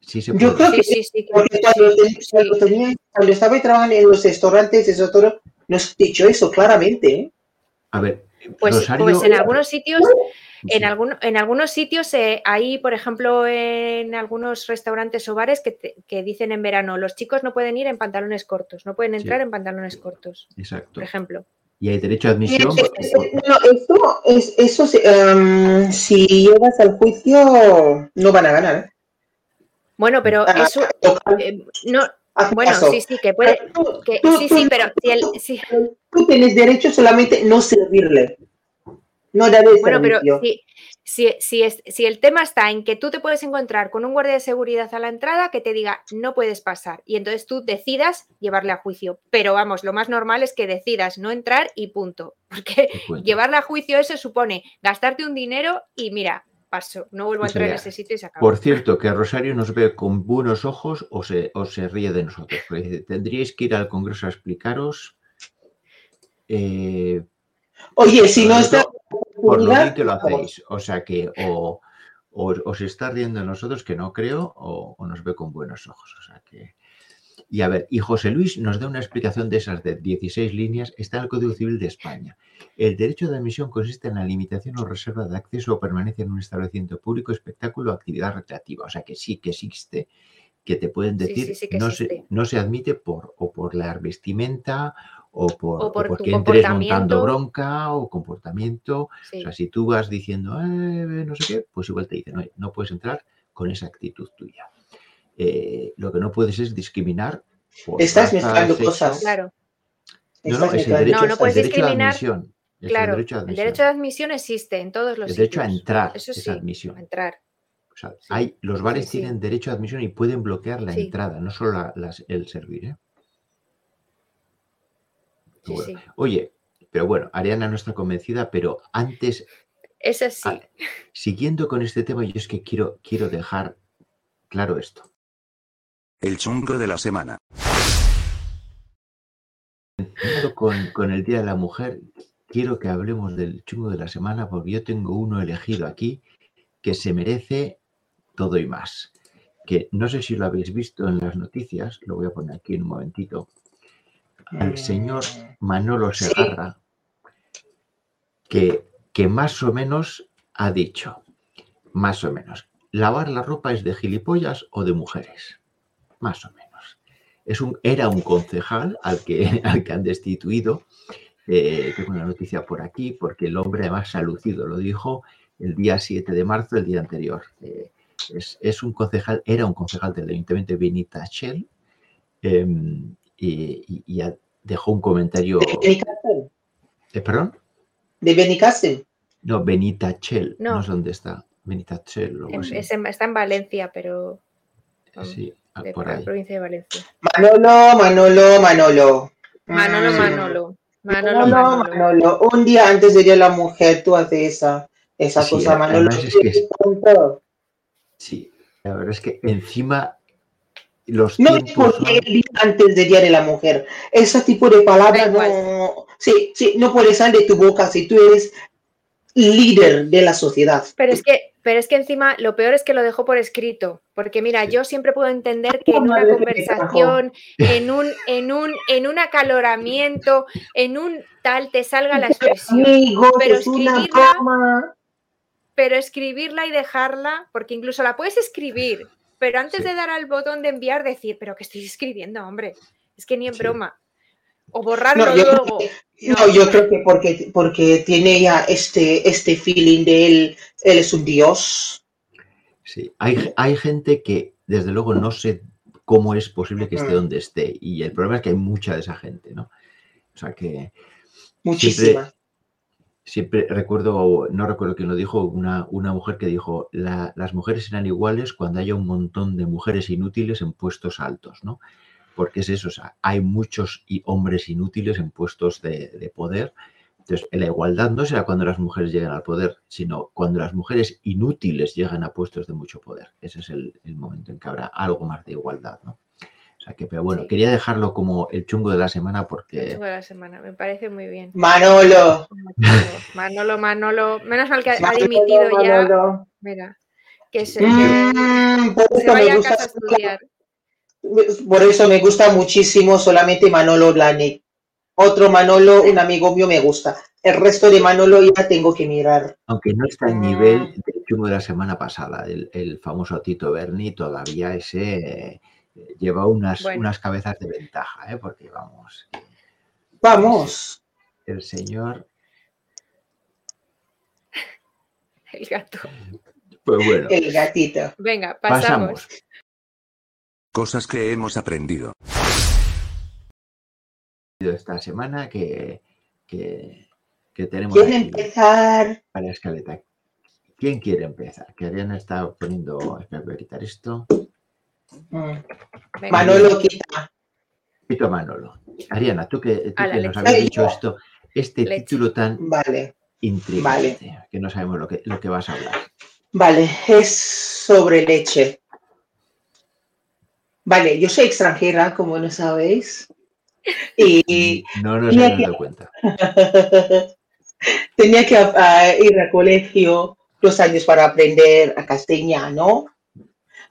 [0.00, 4.86] Sí, yo creo que, sí, sí, porque cuando, tenía, cuando, estaba trabajando en los restaurantes,
[4.86, 7.08] eso todo, nos he dicho eso claramente.
[7.08, 7.32] ¿eh?
[7.90, 8.24] A ver,
[8.60, 10.02] pues, pues en algunos sitios,
[10.68, 10.84] en,
[11.22, 16.52] en algunos sitios eh, hay, por ejemplo, en algunos restaurantes o bares que, que, dicen
[16.52, 19.96] en verano, los chicos no pueden ir en pantalones cortos, no pueden entrar en pantalones
[19.96, 20.46] cortos.
[20.56, 20.92] Exacto.
[20.94, 21.46] Por ejemplo
[21.78, 22.68] y hay derecho a admisión.
[22.68, 28.92] No, eso, es, eso um, si llegas al juicio, no van a ganar.
[29.96, 30.82] Bueno, pero ah, eso
[31.38, 32.02] eh, no.
[32.52, 33.58] Bueno, sí, sí, que puede.
[34.04, 35.60] Que, sí, sí, pero si el, si...
[36.10, 38.36] Tú tienes derecho solamente no servirle.
[39.32, 40.62] No darle Bueno, pero si,
[41.08, 44.40] si, si, el tema está en que tú te puedes encontrar con un guardia de
[44.40, 48.72] seguridad a la entrada que te diga no puedes pasar y entonces tú decidas llevarle
[48.72, 49.20] a juicio.
[49.30, 52.34] Pero vamos, lo más normal es que decidas no entrar y punto.
[52.48, 52.88] Porque
[53.22, 57.68] llevarle a juicio eso supone gastarte un dinero y mira, paso, no vuelvo a entrar
[57.68, 58.40] en ese sitio y se acaba.
[58.40, 62.24] Por cierto, que Rosario nos ve con buenos ojos o se, o se ríe de
[62.24, 62.60] nosotros.
[63.06, 65.16] tendríais que ir al Congreso a explicaros.
[66.48, 67.22] Eh,
[67.94, 68.85] Oye, si no está
[69.46, 70.62] por lo que lo hacéis.
[70.68, 71.80] O sea que o,
[72.30, 76.14] os está riendo en nosotros, que no creo, o, nos ve con buenos ojos.
[76.18, 76.74] O sea que.
[77.48, 80.94] Y a ver, y José Luis nos da una explicación de esas de 16 líneas,
[80.96, 82.38] está en el Código Civil de España.
[82.76, 86.32] El derecho de admisión consiste en la limitación o reserva de acceso o permanencia en
[86.32, 88.86] un establecimiento público, espectáculo o actividad recreativa.
[88.86, 90.08] O sea que sí que existe,
[90.66, 94.94] que te pueden decir no, se, no se admite por o por la vestimenta
[95.38, 99.02] o, por, o, porque entres montando bronca o comportamiento.
[99.02, 102.44] O sea, si tú vas diciendo, eh, no sé qué, pues igual te dicen, no,
[102.56, 103.22] no puedes entrar
[103.52, 104.70] con esa actitud tuya.
[105.36, 107.44] Eh, lo que no puedes es discriminar.
[107.98, 109.20] Estás mezclando cosas.
[109.20, 109.52] Claro.
[110.42, 112.10] No, no, es el derecho, no, no puedes discriminar.
[112.10, 112.54] admisión.
[112.80, 116.12] claro, el derecho, el derecho, de admisión existe en todos los El derecho a entrar
[116.14, 116.96] Eso es admisión.
[116.96, 117.34] A entrar.
[117.92, 121.50] O sea, hay, los bares tienen derecho a admisión y pueden bloquear la entrada, no
[121.50, 121.92] solo
[122.28, 122.84] el servir.
[122.86, 122.96] ¿eh?
[126.16, 126.52] Oye,
[126.90, 129.46] pero bueno, Ariana no está convencida, pero antes.
[129.98, 130.60] Eso sí.
[131.12, 133.76] siguiendo con este tema, yo es que quiero, quiero dejar
[134.48, 135.10] claro esto.
[136.20, 137.38] El chungo de la semana.
[140.54, 142.00] Con, con el Día de la Mujer,
[142.46, 146.22] quiero que hablemos del chungo de la semana porque yo tengo uno elegido aquí
[146.80, 147.80] que se merece
[148.36, 149.12] todo y más.
[149.66, 152.74] que no sé si lo habéis visto en las noticias, lo voy a poner aquí
[152.74, 153.48] en un momentito,
[154.46, 155.24] al señor
[155.60, 156.12] Manolo.
[156.12, 156.78] Segarra,
[158.48, 161.22] que, que más o menos ha dicho,
[161.92, 165.60] más o menos, lavar la ropa es de gilipollas o de mujeres,
[166.20, 166.98] más o menos.
[167.44, 170.82] Es un, era un concejal al que, al que han destituido.
[171.46, 175.22] eh, tengo una noticia por aquí, porque el hombre además se ha lucido, lo dijo
[175.58, 177.42] el día 7 de marzo, el día anterior.
[177.60, 177.92] Eh,
[178.34, 181.68] es, es un concejal, era un concejal del Ayuntamiento de Benitachell
[182.42, 182.66] eh,
[183.36, 184.22] y, y- y
[184.62, 185.58] dejó un comentario.
[185.58, 186.48] ¿De Benicassim?
[187.12, 187.56] eh, ¿Perdón?
[188.20, 189.02] ¿De Benicassim?
[189.42, 190.76] No, Benitachell, no.
[190.76, 190.82] No.
[190.82, 191.44] sé dónde está.
[191.64, 192.76] Benitachell o algo En- así.
[192.76, 194.40] es en- está en Valencia, pero
[195.24, 196.24] Sí, ah, de por la ahí.
[196.24, 197.00] provincia de Valencia.
[197.20, 199.32] Manolo, Manolo, Manolo.
[199.66, 200.16] Manolo, Mm.
[200.18, 200.76] Manolo.
[201.02, 201.88] Manolo, Manolo, Manolo.
[201.96, 202.40] Manolo.
[202.52, 206.10] Un día antes de la Mujer, tú haces esa, esa Sí, cosa, Manolo.
[206.10, 206.68] es que es-.
[208.18, 210.15] Sí, la verdad es que encima
[211.06, 212.20] los No es porque
[212.54, 213.86] antes del Día de la Mujer.
[214.10, 216.06] Ese tipo de palabras no.
[216.18, 218.52] Sí, sí, no puede salir de tu boca si tú eres
[219.34, 220.84] líder de la sociedad.
[220.96, 224.02] Pero es que, pero es que encima lo peor es que lo dejó por escrito.
[224.14, 224.72] Porque mira, Sí.
[224.72, 230.46] yo siempre puedo entender que en una conversación, en un, en un, en un acaloramiento,
[230.74, 232.82] en un tal te salga la expresión.
[233.38, 234.94] Pero es una escribirla-.
[235.74, 239.06] Pero escribirla y dejarla, porque incluso la puedes escribir,
[239.38, 239.88] pero antes Sí.
[239.88, 242.74] de dar al botón de enviar, decir, pero que estoy escribiendo, hombre.
[243.16, 243.60] Es que ni en Sí.
[243.60, 243.98] broma.
[244.72, 245.78] O borrarlo No, yo- luego.
[246.22, 251.12] No, yo creo que porque, porque tiene ya este, este feeling de él, él es
[251.12, 252.04] un dios.
[252.84, 255.62] Sí, hay, hay gente que desde luego no sé
[256.04, 257.14] cómo es posible que esté Mm.
[257.14, 259.70] donde esté y el problema es que hay mucha de esa gente, ¿no?
[260.34, 260.92] O sea que
[261.62, 262.04] Muchísima.
[262.22, 262.35] siempre
[263.68, 268.06] recuerdo, no recuerdo quién lo dijo, una, una mujer que dijo, "La- las mujeres serán
[268.06, 271.80] iguales cuando haya un montón de mujeres inútiles en puestos altos, ¿no?
[272.34, 276.74] Porque es eso, o sea, hay muchos hombres inútiles en puestos de, de poder.
[277.18, 281.20] Entonces, la igualdad no será cuando las mujeres lleguen al poder, sino cuando las mujeres
[281.24, 283.28] inútiles llegan a puestos de mucho poder.
[283.40, 286.18] Ese es el, el momento en que habrá algo más de igualdad, ¿no?
[286.86, 287.48] Sea que, pero bueno, Sí.
[287.48, 290.72] quería dejarlo como el chungo de la semana El porque chungo de la semana, me
[290.72, 291.50] parece muy bien.
[291.52, 292.46] Manolo.
[293.34, 296.02] Manolo, Manolo, menos mal que ha Manolo, dimitido ya.
[296.02, 296.46] Manolo.
[296.60, 296.96] Mira,
[297.50, 300.40] que se, que Mm, por, se eso me vaya a gusta, casa a estudiar.
[301.68, 304.62] por eso me gusta muchísimo solamente Manolo Blanek.
[305.16, 307.16] Otro Manolo, un amigo mío me gusta.
[307.42, 309.56] El resto de Manolo ya tengo que mirar.
[309.66, 310.40] Aunque no está al Mm.
[310.40, 315.60] nivel del chungo de la semana pasada, el, el famoso Tito Berni, todavía ese eh,
[316.18, 317.00] lleva unas, Bueno.
[317.00, 318.38] unas cabezas de ventaja, ¿eh?
[318.38, 319.28] porque vamos,
[320.20, 321.02] Vamos.
[321.46, 322.28] el señor,
[325.52, 325.98] El gato.
[326.84, 328.12] pues bueno, El gatito.
[328.18, 329.22] Venga, pasamos.
[329.22, 329.44] pasamos.
[330.72, 332.12] Cosas que hemos aprendido.
[334.58, 336.02] Esta semana que,
[336.46, 337.08] que,
[337.54, 339.22] que tenemos ¿Quién empezar?
[339.32, 340.00] para la escaleta.
[340.76, 341.74] ¿Quién quiere empezar?
[341.74, 344.26] Que Ariana está poniendo, espera, voy a quitar esto.
[345.30, 345.64] Venga.
[346.30, 347.30] Manolo quita.
[348.08, 348.80] Quito a Manolo.
[349.10, 350.86] Ariana, tú que, tú que nos habías dicho yo.
[350.88, 351.16] esto,
[351.54, 352.00] este Leche.
[352.04, 355.94] título tan Vale, intrigante, que no sabemos lo que, lo que vas a hablar.
[356.52, 356.88] vale.
[357.08, 358.80] Es sobre leche.
[360.84, 363.28] Vale, yo soy extranjera, como no sabéis.
[364.16, 366.10] Y No nos hemos que- dado cuenta.
[368.16, 368.54] tenía que
[369.22, 373.06] ir al colegio dos años para aprender a castellano,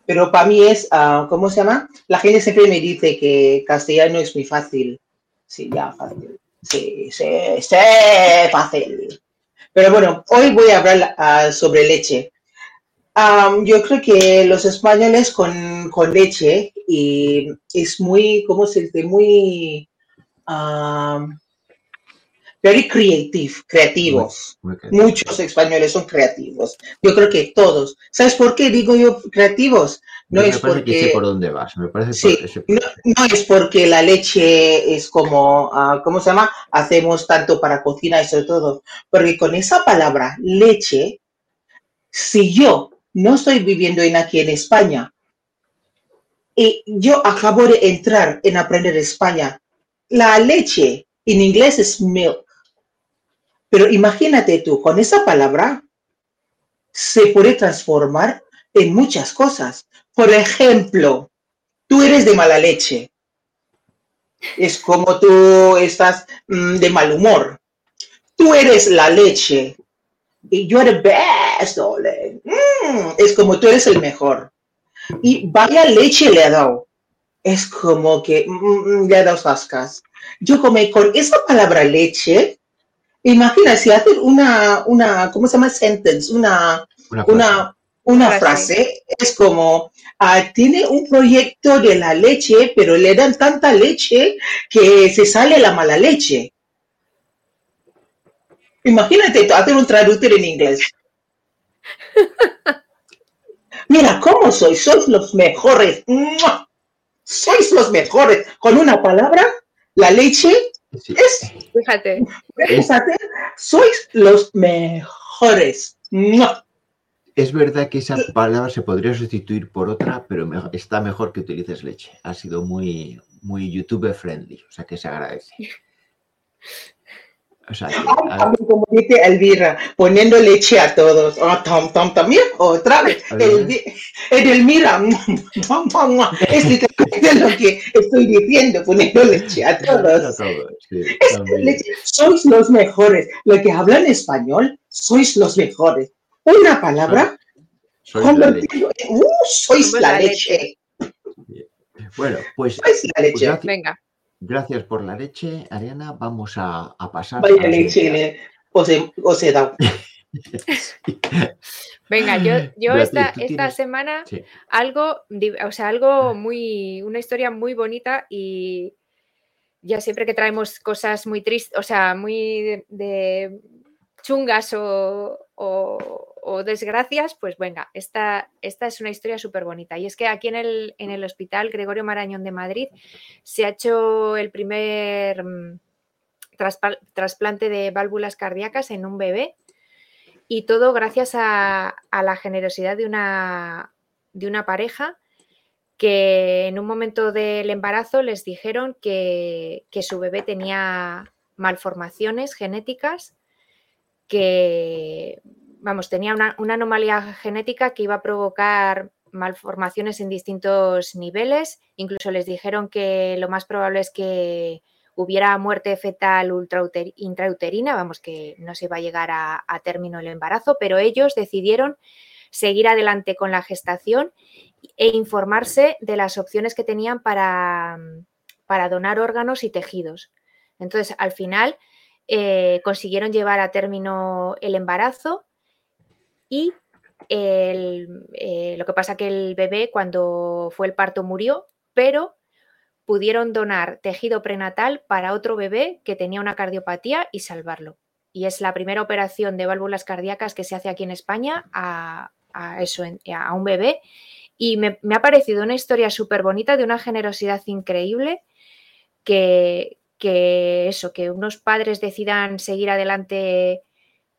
[0.05, 1.89] pero para mí es, ah, ¿cómo se llama?
[2.07, 4.99] La gente siempre me dice que castellano es muy fácil.
[5.47, 6.39] Sí, ya, fácil.
[6.61, 7.25] Sí, sí,
[7.61, 7.75] sí,
[8.51, 9.19] fácil.
[9.73, 12.31] Pero bueno, hoy voy a hablar ah, sobre leche.
[13.13, 19.03] Am, yo creo que los españoles con, con leche y es muy, ¿cómo se dice?
[19.03, 19.87] Muy,
[22.65, 24.57] very creative, creativos.
[24.63, 25.03] Muy creativo.
[25.03, 26.75] Muchos españoles son creativos.
[26.99, 27.95] Yo creo que todos.
[28.11, 30.01] ¿Sabes por qué digo yo creativos?
[30.29, 31.77] No me es parece que sé porque por dónde vas.
[31.77, 36.31] Me parece Sí, por no, no es porque la leche es como, ah, ¿cómo se
[36.31, 36.51] llama?
[36.71, 38.81] Hacemos tanto para cocina y sobre todo.
[39.11, 41.21] Porque con esa palabra leche,
[42.09, 45.13] si yo no estoy viviendo en aquí en España
[46.55, 49.61] y yo acabo de entrar en aprender España,
[50.09, 52.44] la leche en inglés es milk.
[53.69, 55.83] Pero imagínate tú, con esa palabra
[56.91, 59.85] se puede transformar en muchas cosas.
[60.13, 61.29] Por ejemplo,
[61.87, 63.11] tú eres de mala leche.
[64.57, 67.59] Es como tú estás mm, de mal humor.
[68.35, 69.75] Tú eres la leche.
[70.49, 72.39] Y you're the best, darling.
[72.43, 74.51] Mm, es como tú eres el mejor.
[75.21, 76.87] y vaya leche le ha dado.
[77.43, 80.03] Es como que mm, le ha dado ascas.
[80.39, 82.59] Yo como con esa palabra leche,
[83.33, 85.69] imagina si hacer una, una, ¿cómo se llama?
[85.69, 87.75] Sentence, una, Una una, frase.
[88.03, 88.75] una Frase.
[88.75, 94.37] frase, es como, ah, tiene un proyecto de la leche, pero le dan tanta leche
[94.69, 96.53] que se sale la mala leche.
[98.83, 100.79] Imagínate hacer un traductor en inglés.
[103.89, 104.83] Mira, ¿cómo sois?
[104.83, 106.03] Sois los mejores.
[106.07, 106.67] ¡Mua!
[107.23, 108.47] Sois los mejores.
[108.59, 109.45] Con una palabra,
[109.95, 111.13] la leche Sí.
[111.17, 112.23] es, Fíjate.
[112.89, 113.17] hacer,
[113.57, 115.97] sois los mejores.
[116.11, 116.65] ¡Mua!
[117.35, 121.41] Es verdad que esa palabra se podría sustituir por otra, pero me- está mejor que
[121.41, 122.17] utilices leche.
[122.23, 125.53] Ha sido muy, muy YouTube friendly, o sea que se agradece.
[127.67, 131.37] O sea, que, a ver, También como dice Elvira, poniendo leche a todos.
[131.41, 133.23] Oh, tom, tom, también, otra vez.
[133.31, 133.47] Elvira.
[133.57, 133.93] Elvi-
[134.29, 136.31] Edelmira, mua, mua, mua.
[136.47, 140.35] es literalmente lo que estoy diciendo, poniendo leche a todos.
[140.37, 141.03] sí,
[141.57, 141.85] leche.
[142.03, 143.27] Sois los mejores.
[143.45, 146.11] Lo que hablan español, sois los mejores.
[146.43, 147.35] Una palabra,
[148.03, 148.67] Sois la leche.
[148.67, 150.77] convertido en, uh, sois la la leche.
[152.17, 153.45] Bueno, pues Sois la pues leche.
[153.45, 153.99] gracias, Venga.
[154.39, 156.11] Gracias por la leche, Ariana.
[156.13, 158.19] Vamos a, a pasar Vaya a la leche siguiente.
[158.19, 158.39] le-
[158.71, 159.75] os he, os he dado.
[162.09, 164.43] Venga, yo, yo Beatriz, esta, tú esta tienes- semana Sí.
[164.69, 165.21] algo,
[165.65, 168.93] o sea, algo muy, una historia muy bonita y
[169.81, 173.59] ya siempre que traemos cosas muy tristes, o sea, muy de, de
[174.23, 179.97] chungas o, o- o desgracias, pues venga, esta, esta es una historia súper bonita.
[179.97, 182.87] Y es que aquí en el, en el Hospital Gregorio Marañón de Madrid
[183.41, 185.79] se ha hecho el primer mm,
[187.15, 189.55] trasplante de válvulas cardíacas en un bebé
[190.47, 193.95] y todo gracias a, a la generosidad de una,
[194.33, 195.17] de una pareja
[195.97, 203.35] que en un momento del embarazo les dijeron que, que su bebé tenía malformaciones genéticas,
[204.27, 205.41] que,
[205.85, 211.79] vamos, tenía una, anomalía genética que iba a provocar malformaciones en distintos niveles.
[211.95, 214.81] Incluso les dijeron que lo más probable es que
[215.15, 216.51] hubiera muerte fetal
[217.15, 221.35] intrauterina, vamos, que no se iba a llegar a, a término el embarazo, pero ellos
[221.35, 221.97] decidieron
[222.49, 224.33] seguir adelante con la gestación
[224.97, 227.99] e informarse de las opciones que tenían para,
[228.65, 230.31] para donar órganos y tejidos.
[230.79, 231.77] Entonces, al final,
[232.27, 235.45] eh, consiguieron llevar a término el embarazo
[236.49, 236.73] y
[237.29, 242.35] el, eh, lo que pasa que el bebé cuando fue el parto murió, pero
[243.05, 247.97] pudieron donar tejido prenatal para otro bebé que tenía una cardiopatía y salvarlo.
[248.33, 252.31] Y es la primera operación de válvulas cardíacas que se hace aquí en España a,
[252.51, 253.03] a eso,
[253.33, 254.01] a un bebé.
[254.57, 258.41] Y me, me ha parecido una historia súper bonita, de una generosidad increíble,
[259.23, 263.84] que, que eso, que unos padres decidan seguir adelante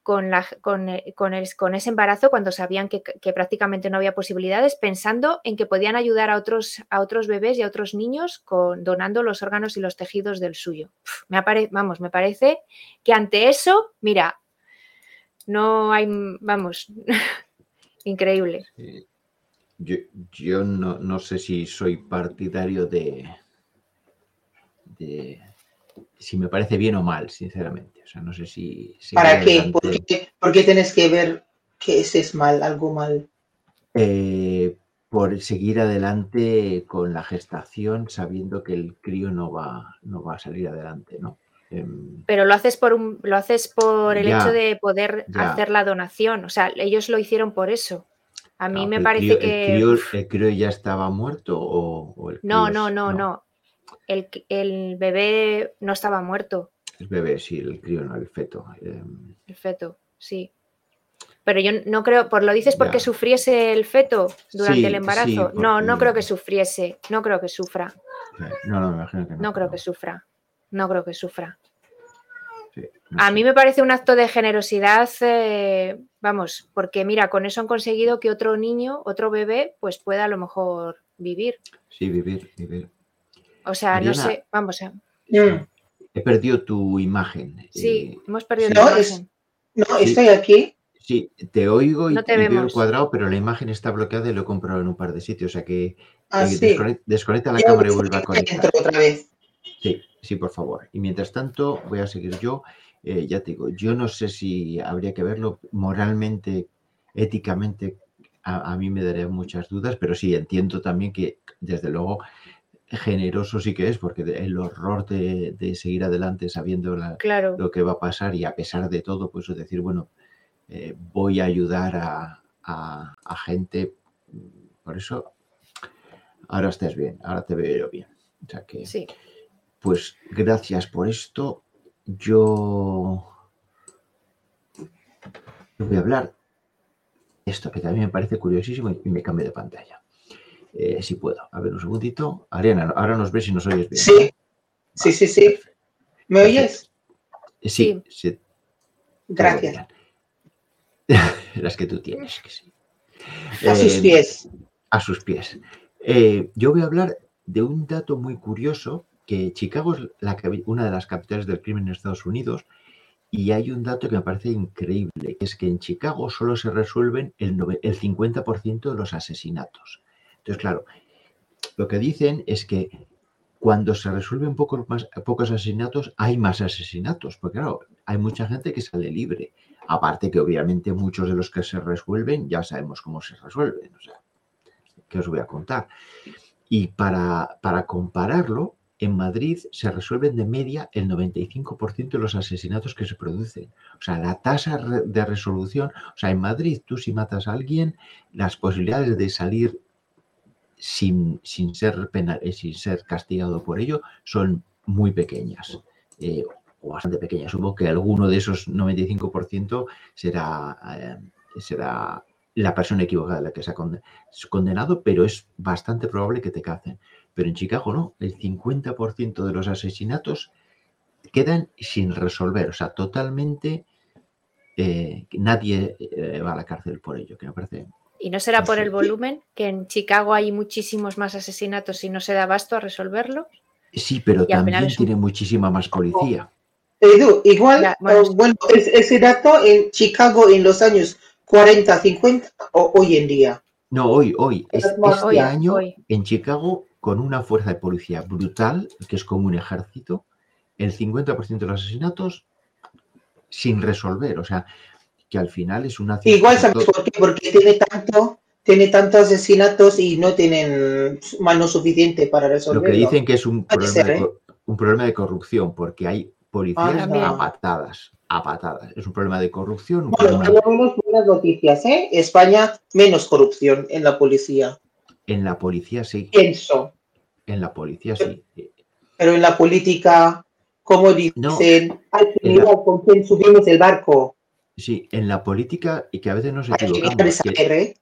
[0.06, 3.96] con, la, con, eh, con el- con ese embarazo cuando sabían que, que prácticamente no
[3.96, 7.92] había posibilidades, pensando en que podían ayudar a otros, a otros bebés y a otros
[7.92, 10.90] niños con, donando los órganos y los tejidos del suyo.
[11.26, 12.60] Me apare- vamos, me parece
[13.02, 14.38] que ante eso, mira,
[15.46, 16.06] no hay,
[16.40, 16.86] vamos,
[18.04, 18.64] increíble.
[19.78, 19.96] Yo,
[20.30, 23.28] yo no, no sé si soy partidario de
[26.18, 28.02] si me parece bien o mal, sinceramente.
[28.04, 28.98] O sea, no sé si.
[29.12, 29.70] ¿Para qué?
[29.72, 31.44] ¿Por qué, por qué tienes que ver
[31.78, 33.28] que ese es mal, algo mal?
[33.94, 34.76] eh,
[35.08, 40.38] por seguir adelante con la gestación, sabiendo que el crío no va, no va a
[40.38, 41.38] salir adelante, ¿no?
[41.70, 45.50] Em, Pero lo haces por un, lo haces por el Ya, hecho de poder ya.
[45.52, 46.44] hacer la donación.
[46.44, 48.06] O sea, ellos lo hicieron por eso.
[48.58, 49.64] A mí no, me parece crío- que.
[49.72, 52.94] ¿El crío, uf, el crío ya estaba muerto o, o el no, crío no, es-
[52.94, 53.44] no, no.
[54.06, 58.64] El, el bebé no estaba muerto, El bebé, sí, el crío, no, el feto.
[58.80, 60.52] em, el feto, sí.
[61.44, 63.04] Pero yo no creo, por lo dices porque Ya.
[63.04, 65.52] sufriese el feto durante Sí, el sí, embarazo.
[65.54, 67.94] no, no creo que sufriese, no creo que sufra,
[68.40, 69.40] eh, no, no, me imagino que no.
[69.42, 70.26] no creo que sufra,
[70.70, 71.58] no creo que sufra.
[72.74, 77.46] sí, no A mí me parece un acto de generosidad, eh, vamos, porque mira, con
[77.46, 81.56] eso han conseguido que otro niño, otro bebé, pues pueda a lo mejor vivir.
[81.88, 82.90] Sí, vivir, vivir.
[83.66, 84.90] O sea, Mariana, no sé, vamos a.
[85.28, 85.66] Mm.
[86.14, 87.68] He perdido tu imagen.
[87.70, 89.30] Sí, eh, hemos perdido No, es- imagen.
[89.74, 90.04] No, Sí.
[90.04, 90.72] estoy aquí.
[90.98, 94.28] sí, te oigo y, No te y veo el cuadrado, pero la imagen está bloqueada
[94.28, 95.50] y lo he comprobado en un par de sitios.
[95.50, 95.96] O sea que eh,
[96.30, 96.58] Así.
[96.58, 98.70] desconec- desconecta la cámara y vuelve a conectar.
[98.80, 99.30] otra vez.
[99.82, 100.88] Sí, sí, por favor.
[100.92, 102.62] Y mientras tanto, voy a seguir yo.
[103.04, 106.66] Eh, ya te digo, yo no sé si habría que verlo moralmente,
[107.14, 107.98] éticamente,
[108.42, 112.18] a, a mí me daría muchas dudas, pero sí entiendo también que, desde luego,
[112.88, 117.70] generoso sí que es, porque el horror de, de seguir adelante sabiendo la- Claro, lo
[117.70, 120.08] que va a pasar y a pesar de todo, pues es decir, bueno,
[120.68, 123.94] eh, voy a ayudar a, a- a gente.
[124.84, 125.32] Por eso,
[126.48, 128.06] ahora estás bien, ahora te veo bien.
[128.46, 129.06] O sea que, sí.
[129.80, 131.64] pues gracias por esto.
[132.04, 133.26] Yo,
[135.78, 136.34] yo voy a hablar
[137.44, 140.00] de esto que también me parece curiosísimo y me cambio de pantalla.
[140.78, 141.40] Eh, si puedo.
[141.52, 142.46] A ver un segundito.
[142.50, 144.02] Ariana, ahora nos ves y nos oyes bien.
[144.02, 144.30] Sí,
[144.94, 145.40] sí, sí, sí.
[145.42, 145.70] Perfecto.
[146.28, 146.90] ¿Me oyes?
[147.60, 148.40] Eh, Sí, sí, todo
[149.28, 149.86] Gracias.
[151.54, 152.72] Las que tú tienes, que sí.
[153.66, 154.48] A sus Eh, pies.
[154.90, 155.58] a sus pies.
[156.00, 160.84] Eh, yo voy a hablar de un dato muy curioso, que Chicago es la una
[160.84, 162.66] de las capitales del crimen en Estados Unidos,
[163.30, 166.70] y hay un dato que me parece increíble, que es que en Chicago solo se
[166.70, 170.02] resuelven el, el 50% de los asesinatos.
[170.46, 170.84] Entonces, claro,
[171.76, 173.08] lo que dicen es que
[173.58, 178.72] cuando se resuelven pocos, más, pocos asesinatos, hay más asesinatos, porque claro, hay mucha gente
[178.72, 179.52] que sale libre.
[179.88, 183.92] Aparte que obviamente muchos de los que se resuelven ya sabemos cómo se resuelven.
[183.96, 184.20] O sea,
[185.08, 185.88] que os voy a contar.
[186.68, 192.94] Y para, para compararlo, en Madrid se resuelven de media el 95% de los asesinatos
[192.94, 193.72] que se producen.
[193.98, 197.96] O sea, la tasa de resolución, o sea, en Madrid tú si matas a alguien,
[198.32, 199.80] las posibilidades de salir
[200.76, 205.80] sin, sin ser penal, eh, sin ser castigado por ello son muy pequeñas.
[206.18, 206.44] eh,
[206.82, 207.50] o bastante pequeñas.
[207.52, 211.16] Supongo que alguno de esos 95% será, eh,
[211.60, 212.24] será
[212.54, 214.02] la persona equivocada la que se ha conde-
[214.50, 216.98] condenado, pero es bastante probable que te cacen.
[217.34, 220.52] Pero en Chicago no, el 50% de los asesinatos
[221.32, 223.84] quedan sin resolver, o sea, totalmente
[225.32, 225.96] nadie
[226.44, 227.86] va a la cárcel por ello, que me parece.
[228.26, 229.40] ¿Y no será por el volumen?
[229.54, 233.46] Que en Chicago hay muchísimos más asesinatos y no se da abasto a resolverlo.
[233.92, 236.50] Sí, pero Y también un- tiene muchísima más policía.
[236.98, 241.96] Edu, igual, Ya, bueno, eh, bueno, es- ese dato en Chicago en los años 40,
[242.00, 243.62] 50 o hoy en día.
[243.90, 245.94] No, hoy, hoy, es- este hoy, año hoy.
[246.08, 250.24] en Chicago, con una fuerza de policía brutal, que es como un ejército,
[250.78, 252.44] el 50% de los asesinatos
[253.48, 254.36] sin resolver.
[254.40, 254.66] O sea,
[255.28, 256.36] que al final es una ciudad.
[256.36, 257.10] Igual, ¿sabes por qué?
[257.18, 262.90] Porque tiene tanto, tiene tantos asesinatos y no tienen mano suficiente para Lo resolverlo.
[262.90, 264.26] que dicen que es un problema, ser, de, ¿eh?
[264.66, 267.24] un problema de corrupción, porque hay policías También.
[267.24, 268.92] a patadas, a patadas.
[268.96, 272.08] Es un problema de corrupción, Bueno, problema lo menos buenas noticias, ¿eh?
[272.12, 274.78] España, menos corrupción en la policía.
[275.28, 276.92] en la policía sí, Pienso.
[277.46, 278.44] en la policía sí.
[279.18, 280.46] Pero en la política,
[280.84, 284.35] como dicen, No, la- mirar con quién subimos el barco.
[284.76, 287.94] Sí, en la política, y que a veces nos equivocamos, que R.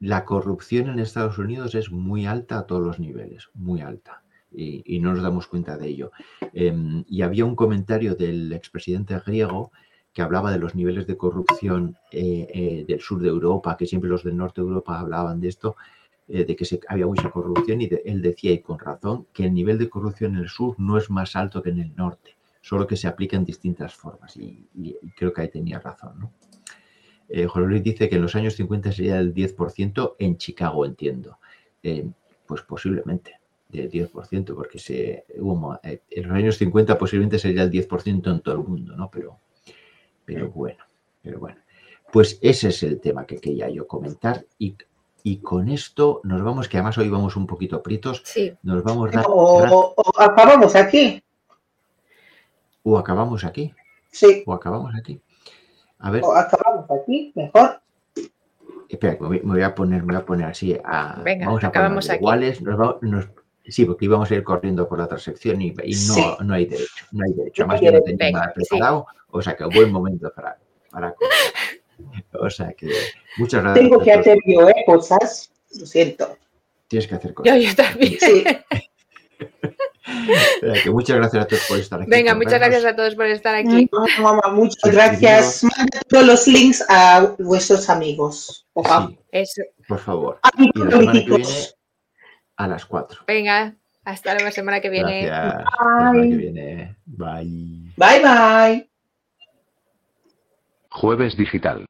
[0.00, 4.82] la corrupción en Estados Unidos es muy alta a todos los niveles, muy alta, y,
[4.86, 6.10] y no nos damos cuenta de ello.
[6.54, 9.72] Em, y había un comentario del expresidente griego
[10.14, 14.08] que hablaba de los niveles de corrupción eh, eh, del sur de Europa, que siempre
[14.10, 15.76] los del norte de Europa hablaban de esto,
[16.28, 19.44] eh, de que se- había mucha corrupción, y de- él decía, y con razón, que
[19.44, 22.36] el nivel de corrupción en el sur no es más alto que en el norte,
[22.62, 26.18] solo que se aplica en distintas formas, y, y- y creo que ahí tenía razón.
[26.18, 26.32] ¿no?
[27.28, 31.38] Eh, José Luis dice que en los años 50 sería el 10% en Chicago, entiendo.
[31.82, 32.06] Eh,
[32.46, 33.38] pues posiblemente,
[33.68, 38.40] del 10%, porque se, hubo eh, en los años 50 posiblemente sería el 10% en
[38.40, 39.10] todo el mundo, ¿no?
[39.10, 39.38] Pero,
[40.24, 40.84] pero bueno,
[41.22, 41.58] pero bueno.
[42.12, 44.76] Pues ese es el tema que quería yo comentar y,
[45.22, 49.10] y con esto nos vamos, que además hoy vamos un poquito aprietos, Sí, nos vamos
[49.10, 51.22] ra- O, o acabamos aquí.
[52.82, 53.74] O acabamos aquí,
[54.10, 55.20] Sí, o acabamos aquí.
[55.98, 57.80] A ver, o acabamos aquí, mejor.
[58.88, 60.76] Espera, me voy, a poner, me voy a poner así.
[60.84, 62.18] A, Venga, vamos a acabamos aquí.
[62.18, 62.60] iguales.
[62.60, 63.28] nos va- nos-
[63.66, 66.24] sí, porque íbamos a ir corriendo por la otra sección y, y no, Sí.
[66.44, 67.06] no hay derecho.
[67.12, 67.62] No hay derecho.
[67.62, 68.60] Además, yo no tenía nada sí.
[68.68, 70.58] preparado, o sea que buen momento para.
[70.90, 71.14] para
[72.40, 72.90] o sea que
[73.38, 73.82] muchas gracias.
[73.88, 74.82] Tengo que hacer yo, ¿eh?
[74.84, 75.50] Cosas.
[75.78, 76.36] Lo siento.
[76.88, 77.54] Tienes que hacer cosas.
[77.54, 78.18] yo, yo también.
[78.20, 78.44] Sí.
[80.84, 82.10] Que muchas gracias a todos por estar aquí.
[82.10, 82.68] Venga, muchas vernos.
[82.68, 83.90] gracias a todos por estar aquí.
[84.20, 85.64] Mamá, muchas gracias.
[85.64, 88.66] Manda todos los links a vuestros amigos.
[88.72, 89.14] Por favor.
[89.32, 90.40] Sí, por favor.
[90.58, 91.76] Y la semana que viene políticos.
[92.56, 93.20] a las 4.
[93.26, 95.26] Venga, hasta la semana que viene.
[95.26, 95.64] Gracias.
[95.66, 96.96] Hasta la semana que viene.
[97.06, 97.92] Bye.
[97.96, 98.90] Bye, bye.
[100.90, 101.86] Jueves Digital.